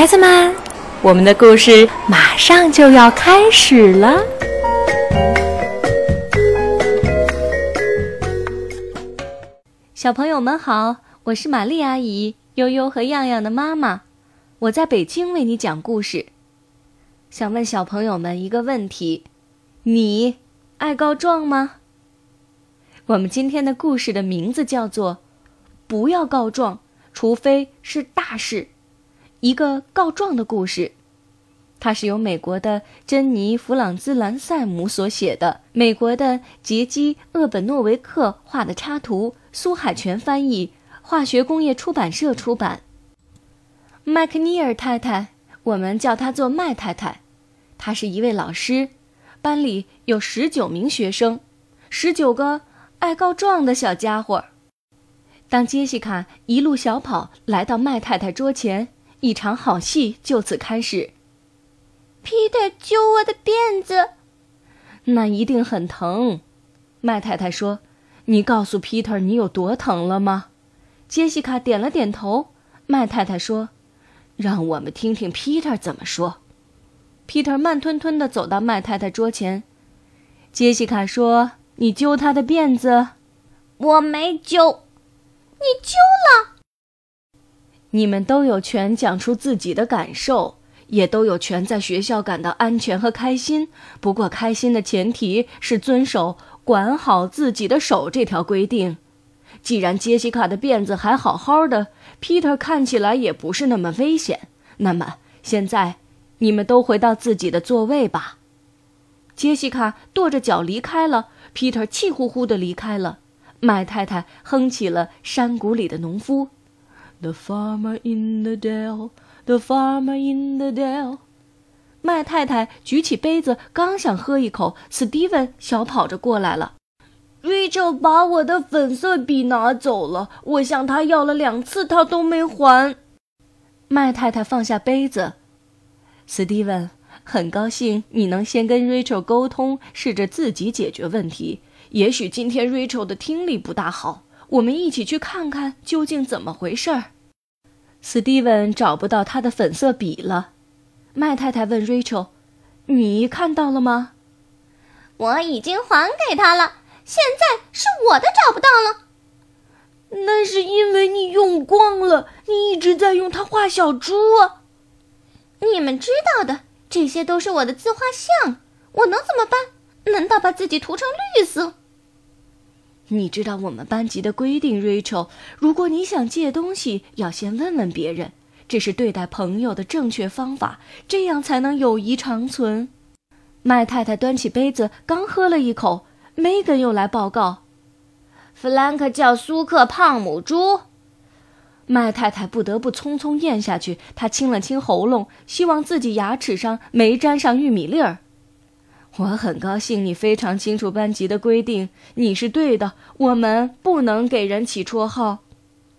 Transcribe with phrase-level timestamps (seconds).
[0.00, 0.54] 孩子们，
[1.02, 4.24] 我们的故事马上就要开始了。
[9.92, 14.00] 小朋友们好，我是玛丽阿姨，悠悠和样样的妈妈，
[14.60, 16.24] 我在北京为你讲故事。
[17.28, 19.24] 想问小朋友们一个问题：
[19.82, 20.38] 你
[20.78, 21.72] 爱告状吗？
[23.04, 25.18] 我们今天的故事的名字叫做
[25.86, 26.78] “不要告状，
[27.12, 28.68] 除非是大事”。
[29.40, 30.92] 一个告状的故事，
[31.78, 42.82] 它是由美国的珍妮·弗朗兹兰塞姆所写的，美国的杰基·厄本诺维克画的插图，苏海泉翻译，化学工业出版社出版。
[44.04, 45.28] 麦克尼尔太太，
[45.62, 47.22] 我们叫她做麦太太，
[47.78, 48.90] 她是一位老师，
[49.40, 51.40] 班里有十九名学生，
[51.88, 52.60] 十九个
[52.98, 54.44] 爱告状的小家伙。
[55.48, 58.88] 当杰西卡一路小跑来到麦太太桌前。
[59.20, 61.10] 一场好戏就此开始。
[62.24, 64.10] Peter，揪我的辫子，
[65.04, 66.40] 那一定很疼。
[67.00, 67.80] 麦太太说
[68.26, 70.46] ：“你告诉 Peter 你有多疼了吗？”
[71.08, 72.48] 杰西卡点了点头。
[72.86, 73.70] 麦太太说
[74.36, 76.38] ：“让我们听听 Peter 怎么说。
[77.28, 79.62] ”Peter 慢吞吞地走到麦太太桌前。
[80.52, 83.08] 杰西卡说：“你揪他的辫子
[83.78, 84.84] ？”“我没揪。
[85.60, 85.94] ”“你揪
[86.26, 86.39] 了。”
[87.90, 90.56] 你们都有权讲出自己的感受，
[90.88, 93.68] 也都有权在学校感到安全和开心。
[94.00, 98.96] 不过，开心的前提是遵守“管好自己的手”这条规定。
[99.62, 101.88] 既然杰西卡的辫子还好好的
[102.22, 105.96] ，Peter 看起来也不是那么危险，那么现在
[106.38, 108.38] 你们都回到自己的座位吧。
[109.34, 113.18] 杰西卡跺着脚离开了，Peter 气呼呼地离开了。
[113.58, 116.46] 麦太太哼起了《山谷里的农夫》。
[117.22, 119.10] The farmer in the dell,
[119.44, 121.18] the farmer in the dell。
[122.00, 126.74] 麦太太举起杯子，刚想喝一口，史蒂文小跑着过来了。
[127.42, 132.96] Rachel 把我的粉色笔拿走了，我向他要了两次，他都没还。
[133.88, 135.34] 麦太太放下杯子。
[136.26, 136.88] 史蒂文，
[137.22, 141.60] 很高兴你能先跟 Rachel 沟通，试着自己解决问题。
[141.90, 144.22] 也许今天 Rachel 的听力不大好。
[144.50, 147.12] 我们一起去看看究竟怎么回事儿。
[148.00, 150.50] 史蒂文找不到他的粉色笔了。
[151.14, 152.28] 麦太太问 Rachel：“
[152.86, 154.12] 你看到了吗
[155.18, 156.72] ？”“我已经还给他了，
[157.04, 159.06] 现在是我的找不到了。
[160.26, 164.14] ”“那是因为你用光了，你一直在用它画小猪。
[165.72, 168.56] ”“你们知道的，这些都是我的自画像，
[168.92, 170.12] 我能怎么办？
[170.12, 171.06] 难道把自己涂成
[171.36, 171.74] 绿色？”
[173.12, 175.26] 你知道我们班级的规定，Rachel。
[175.58, 178.30] 如果你想借东西，要先问问别人，
[178.68, 180.78] 这是对待朋友的正确方法，
[181.08, 182.88] 这样才能友谊长存。
[183.62, 186.06] 麦太太端起杯子，刚喝了一口
[186.36, 187.64] ，Megan 又来报告：
[188.54, 190.82] 弗兰克叫苏克胖母猪。
[191.86, 198.18] 麦太太不得不匆匆咽下去，她清了清喉咙，希望自己牙齿上没沾上玉米粒儿。
[199.16, 202.92] 我很高兴你非常清楚班级的规定，你是对的。
[203.16, 205.38] 我们不能给人起绰号，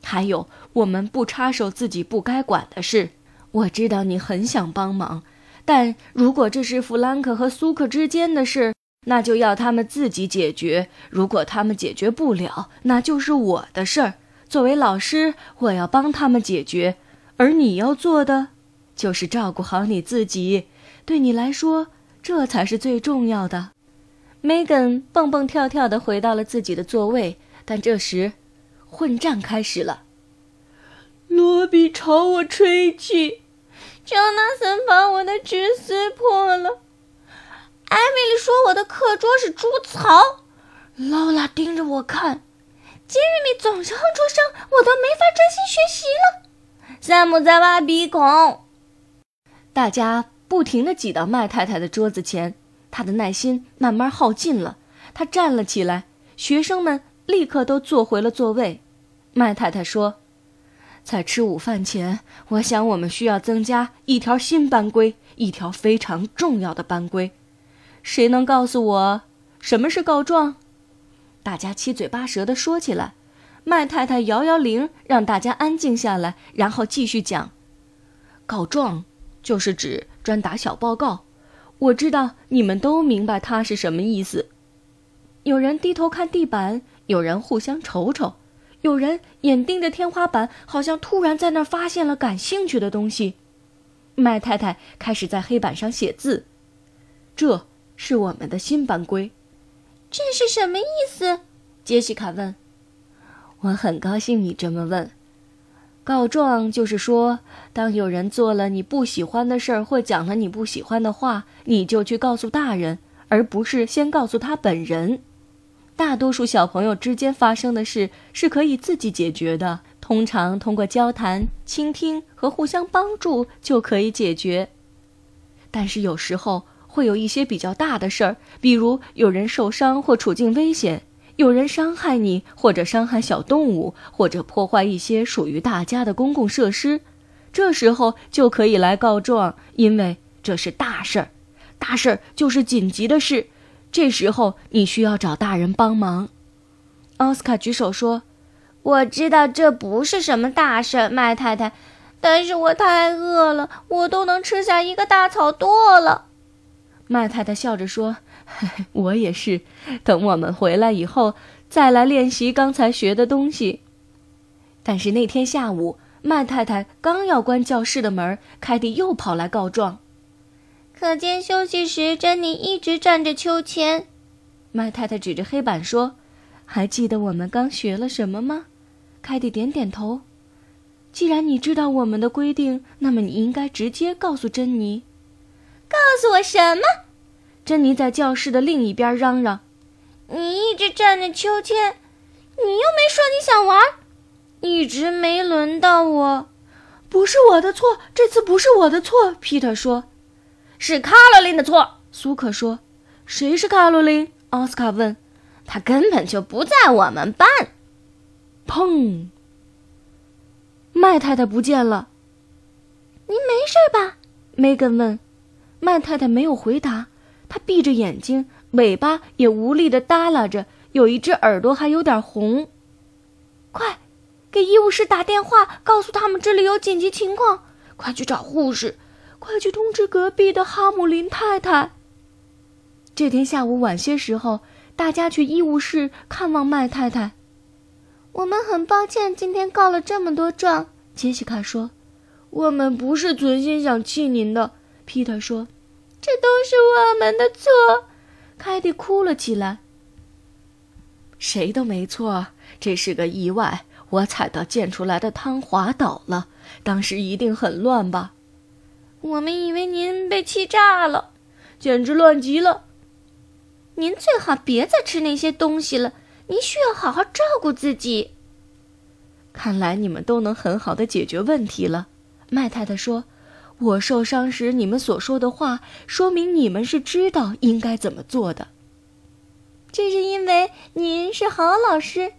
[0.01, 3.09] 还有我们不插手自己不该管的事。
[3.51, 5.23] 我知道你很想帮忙，
[5.65, 8.73] 但如果这是弗兰克和苏克之间的事，
[9.05, 10.87] 那就要他们自己解决。
[11.09, 14.13] 如果他们解决不了，那就是我的事儿。
[14.47, 16.95] 作为老师，我要帮他们解决，
[17.35, 18.47] 而你要做的，
[18.95, 20.67] 就是照顾好你自己。
[21.05, 21.87] 对你来说。
[22.23, 23.71] 这才是最重要的。
[24.43, 28.33] Megan 蹦蹦跳跳地回到了自己的座位，但这时，
[28.89, 30.03] 混战开始了。
[31.27, 33.41] 罗比朝我吹气
[34.05, 36.79] ，Jonathan 把我的纸撕破了，
[37.89, 40.43] 艾米丽说我的课桌是猪槽，
[40.95, 42.41] 劳拉盯着我看，
[43.07, 46.97] 杰瑞米总是哼出声，我都没法专心学习了。
[46.99, 48.65] 山姆在挖鼻孔，
[49.71, 50.25] 大家。
[50.51, 52.55] 不停地挤到麦太太的桌子前，
[52.91, 54.75] 他的耐心慢慢耗尽了。
[55.13, 56.03] 他站了起来，
[56.35, 58.81] 学生们立刻都坐回了座位。
[59.31, 60.15] 麦太太说
[61.05, 62.19] ：“在吃午饭前，
[62.49, 67.31] 我想我们需要增加一条新班规，一条非常重要的班规。
[68.03, 69.21] 谁能告诉我
[69.61, 70.57] 什么是告状？”
[71.43, 73.13] 大家七嘴八舌地说起来。
[73.63, 77.51] 麦太太摇摇铃，让大家安静下来，然后继续讲
[78.45, 79.05] ：“告状。”
[79.43, 81.25] 就是指专打小报告，
[81.79, 84.47] 我知道你们都明白它是什么意思。
[85.43, 88.35] 有人低头看地板，有人互相瞅瞅，
[88.81, 93.33] 有人眼盯着天花板，好像突然在那儿发现了感兴趣的东西。
[94.15, 96.45] 麦太太开始在黑板上写字。
[97.35, 97.65] 这
[97.95, 99.31] 是我们的新班规。
[100.11, 101.39] 这是什么意思？
[101.83, 102.53] 杰西卡问。
[103.61, 105.09] 我很高兴你这么问。
[106.03, 107.39] 告状就是说，
[107.73, 115.19] 当有人做了你不喜欢的事儿或讲了你不喜欢的话，你就去告诉大人，而不是先告诉他本人。
[115.95, 124.69] 大多数小朋友之间发生的事是可以自己解决的，通常通过交谈、倾听和互相帮助就可以解决。
[125.69, 131.03] 但是有时候会有一些比较大的事儿，比如有人受伤或处境危险。
[131.41, 137.01] 有人伤害你，或者伤害小动物，或者破坏一些属于大家的公共设施，
[137.51, 141.29] 这时候就可以来告状，因为这是大事儿。
[141.79, 143.47] 大事儿就是紧急的事，
[143.91, 146.29] 这时候你需要找大人帮忙。
[147.17, 148.21] 奥斯卡举手说
[148.83, 151.71] ：“我知道这不是什么大事，麦太太，
[152.19, 156.25] 但是我太饿了，我都能吃下一个大草垛了。”
[157.11, 158.15] 麦太太笑着说
[158.45, 158.85] 嘿嘿。
[158.93, 159.59] 我也是，
[160.01, 161.35] 等我们回来以后
[161.69, 163.81] 再来练习刚才学的东西。
[164.81, 169.99] 但是那天下午，麦太太刚要关教室的门，凯蒂又跑来告状。
[170.97, 174.05] 课间休息时，珍妮一直站着秋千。
[174.71, 176.15] 麦太太指着黑板说
[176.63, 178.67] ：“还记得我们刚学了什么吗？”
[179.21, 180.21] 凯蒂点点头。
[181.11, 185.03] 既然你知道我们的规定，那么你应该直接告诉珍妮。
[185.91, 186.81] 告诉我什么？
[187.65, 189.59] 珍妮在教室的另一边嚷嚷
[190.27, 191.97] ：“你一直站着秋千，
[192.57, 193.81] 你又没说你想玩，
[194.61, 196.47] 一直没轮到我。”
[197.09, 199.35] 不是我的错，这次不是我的错。
[199.41, 200.05] 皮特说
[200.79, 202.79] ：“是卡罗琳的错。”苏克说
[203.27, 205.17] ：“谁是卡罗琳？”奥斯卡问。
[205.67, 207.47] “他根本就不在我们班。”
[208.65, 209.27] 砰！
[210.93, 212.07] 麦太太不见了。
[213.27, 214.17] 您没事吧？
[214.55, 215.19] 梅根问。
[215.81, 217.07] 麦太太没有回答。
[217.49, 222.69] 她闭着眼睛，尾巴也无力的耷拉着，有一只耳朵还有点红。
[223.73, 223.99] 快，
[224.49, 227.63] 给医务室打电话，告诉他们这里有紧急情况。
[227.97, 228.95] 快去找护士，
[229.37, 231.91] 快去通知隔壁的哈姆林太太。
[233.13, 234.61] 这天下午晚些时候，
[234.95, 237.31] 大家去医务室看望麦太太。
[238.31, 240.87] 我们很抱歉，今天告了这么多状。
[241.13, 241.91] 杰西卡说
[242.49, 244.71] ：“我们不是存心想气您的。”
[245.11, 245.67] 皮特说。
[246.21, 248.05] 这都是我们的错，
[248.57, 249.79] 凯蒂哭了起来。
[251.37, 252.47] 谁都没错，
[252.79, 253.83] 这是个意外。
[254.09, 256.47] 我踩到溅出来的汤滑倒了，
[256.81, 258.31] 当时一定很乱吧？
[259.19, 261.31] 我们以为您被气炸了，
[261.77, 262.85] 简直乱极了。
[263.95, 266.13] 您最好别再吃那些东西了，
[266.47, 268.31] 您需要好好照顾自己。
[269.51, 272.07] 看来你们都能很好的解决问题了，
[272.49, 273.25] 麦太太说。
[273.81, 278.67] 我受伤时，你们所说的话，说明你们是知道应该怎么做的。
[279.91, 282.33] 这是因为您是好老师，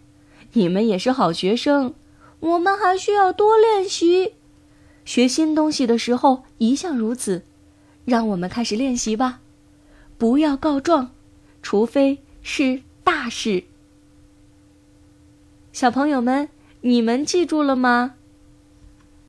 [0.52, 1.94] 你们也是好学生。
[2.40, 4.34] 我们还需要多练习，
[5.04, 7.42] 学新东西的时候一向如此。
[8.04, 9.40] 让我们开始练习吧。
[10.18, 11.12] 不要告状，
[11.60, 13.64] 除非是大事。
[15.72, 16.48] 小朋友们，
[16.80, 18.14] 你们记住了吗？